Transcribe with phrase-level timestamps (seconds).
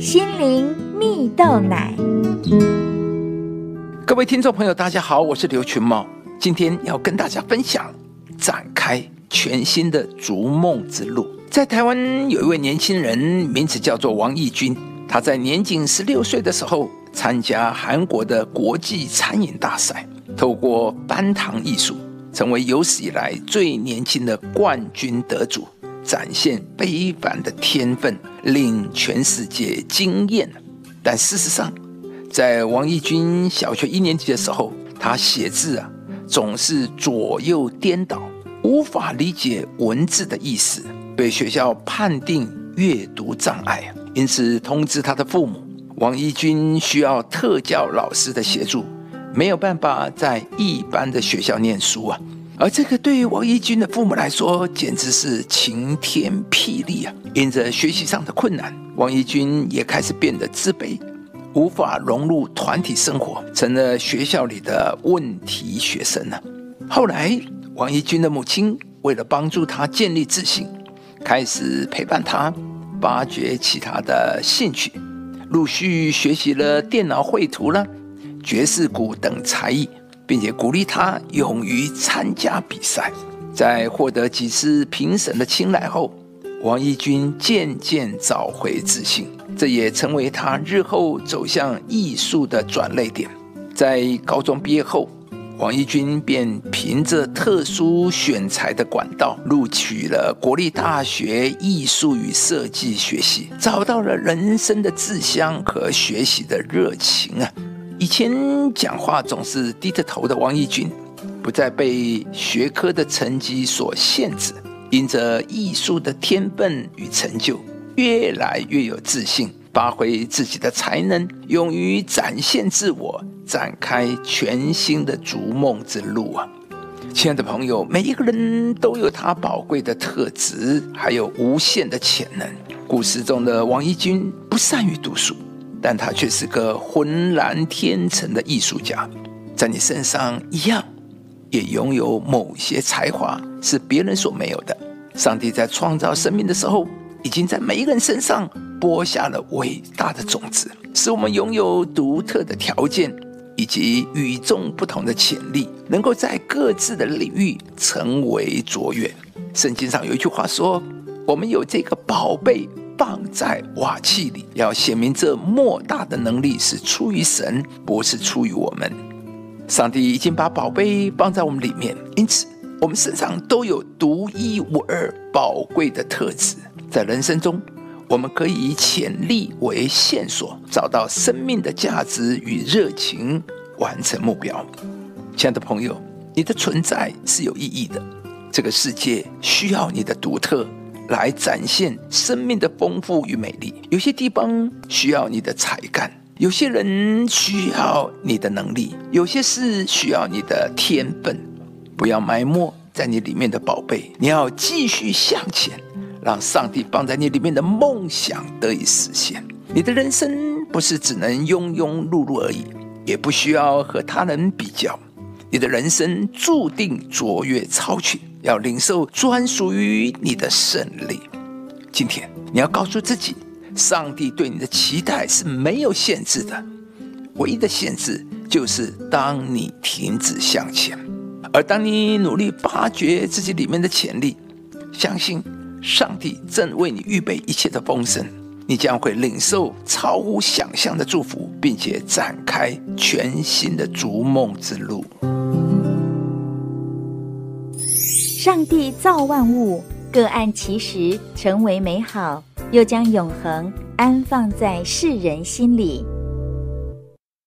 [0.00, 1.92] 心灵蜜豆奶。
[4.06, 6.06] 各位听众朋友，大家好，我是刘群茂，
[6.38, 7.94] 今天要跟大家分享
[8.38, 11.26] 展开全新的逐梦之路。
[11.50, 14.74] 在台湾有一位年轻人，名字叫做王义军，
[15.06, 21.94] 他在年仅十六岁的时候参加韩国的国际餐饮大赛，透过搬糖艺术，
[22.32, 25.68] 成为有史以来最年轻的冠军得主。
[26.04, 30.50] 展现非凡的天分，令全世界惊艳。
[31.02, 31.72] 但事实上，
[32.30, 35.90] 在王义军小学一年级的时候，他写字啊
[36.26, 38.22] 总是左右颠倒，
[38.62, 40.84] 无法理解文字的意思，
[41.16, 45.62] 被学校判定阅读障碍，因此通知他的父母，
[45.96, 48.84] 王义军需要特教老师的协助，
[49.34, 52.20] 没有办法在一般的学校念书啊。
[52.60, 57.14] 而这个对于王义军的父母来说，简直是晴天霹雳啊！
[57.32, 61.00] 因着学习上的困难，王义军也开始变得自卑，
[61.54, 66.38] 无法融入团体生活，成了学校里的问题学生呢。
[66.86, 67.40] 后来，
[67.76, 70.68] 王义军的母亲为了帮助他建立自信，
[71.24, 72.52] 开始陪伴他，
[73.00, 74.92] 发掘其他的兴趣，
[75.48, 77.86] 陆续学习了电脑绘图了、
[78.44, 79.88] 爵士鼓等才艺。
[80.30, 83.10] 并且鼓励他勇于参加比赛，
[83.52, 86.14] 在获得几次评审的青睐后，
[86.62, 89.26] 王义军渐渐找回自信，
[89.58, 93.28] 这也成为他日后走向艺术的转捩点。
[93.74, 95.08] 在高中毕业后，
[95.58, 107.52] 王义军便凭着特殊选材的管道，录取了国立大学艺术与设计学系，找到了人生的志向和学习的热情啊！
[108.00, 108.32] 以前
[108.72, 110.90] 讲话总是低着头的王义军，
[111.42, 114.54] 不再被学科的成绩所限制，
[114.88, 117.60] 因着艺术的天分与成就，
[117.96, 126.48] 越来越有自信，发挥自己的才能，勇于展现自我，展开全新的逐梦之路啊！
[127.12, 132.48] 亲爱的朋友，每一个人都有他宝贵的特质，还有无限的潜能。
[132.88, 135.36] 故事中的王义军不善于读书。
[135.82, 139.08] 但他却是个浑然天成的艺术家，
[139.56, 140.84] 在你身上一样，
[141.50, 144.76] 也拥有某些才华是别人所没有的。
[145.14, 146.86] 上帝在创造生命的时候，
[147.22, 148.48] 已经在每一个人身上
[148.80, 153.14] 播下了伟大的种子，使我们拥有独特的条件
[153.56, 159.10] 以及与众不同的潜力，能够在各自的领域成为卓越。
[159.52, 160.82] 圣经上有一句话说
[161.26, 162.68] ：“我们有这个宝贝。”
[163.00, 168.92] 放在瓦器里，要显明这莫大的能力是出于神，不是出于我们。
[169.66, 172.46] 上帝已经把宝贝放在我们里面，因此
[172.78, 176.56] 我们身上都有独一无二、宝贵的特质。
[176.90, 177.58] 在人生中，
[178.06, 183.42] 我们可以以潜力为线索，找到生命的价值与热情，
[183.78, 184.62] 完成目标。
[185.38, 185.98] 亲爱的朋友，
[186.34, 188.02] 你的存在是有意义的，
[188.52, 190.66] 这个世界需要你的独特。
[191.10, 193.74] 来展现生命的丰富与美丽。
[193.90, 201.38] 有些地方需要你的才干，有些人需要你的能力，有些事需要你的天分。
[201.96, 205.78] 不要埋没在你里面的宝贝，你要继续向前，
[206.22, 209.44] 让上帝放在你里面的梦想得以实现。
[209.74, 212.64] 你的人生不是只能庸庸碌碌而已，
[213.04, 214.98] 也不需要和他人比较。
[215.50, 218.20] 你的人生注定卓越超群。
[218.42, 221.20] 要领受专属于你的胜利。
[221.92, 223.36] 今天你要告诉自己，
[223.74, 226.64] 上帝对你的期待是没有限制的，
[227.34, 230.98] 唯一的限制就是当你停止向前。
[231.52, 234.36] 而当你努力发掘自己里面的潜力，
[234.92, 235.42] 相信
[235.82, 238.24] 上帝正为你预备一切的丰盛，
[238.66, 245.04] 你将会领受超乎想象的祝福，并且展开全新的逐梦之路。
[248.42, 252.42] 上帝造万物，各按其时成为美好，
[252.72, 256.02] 又将永恒安放在世人心里。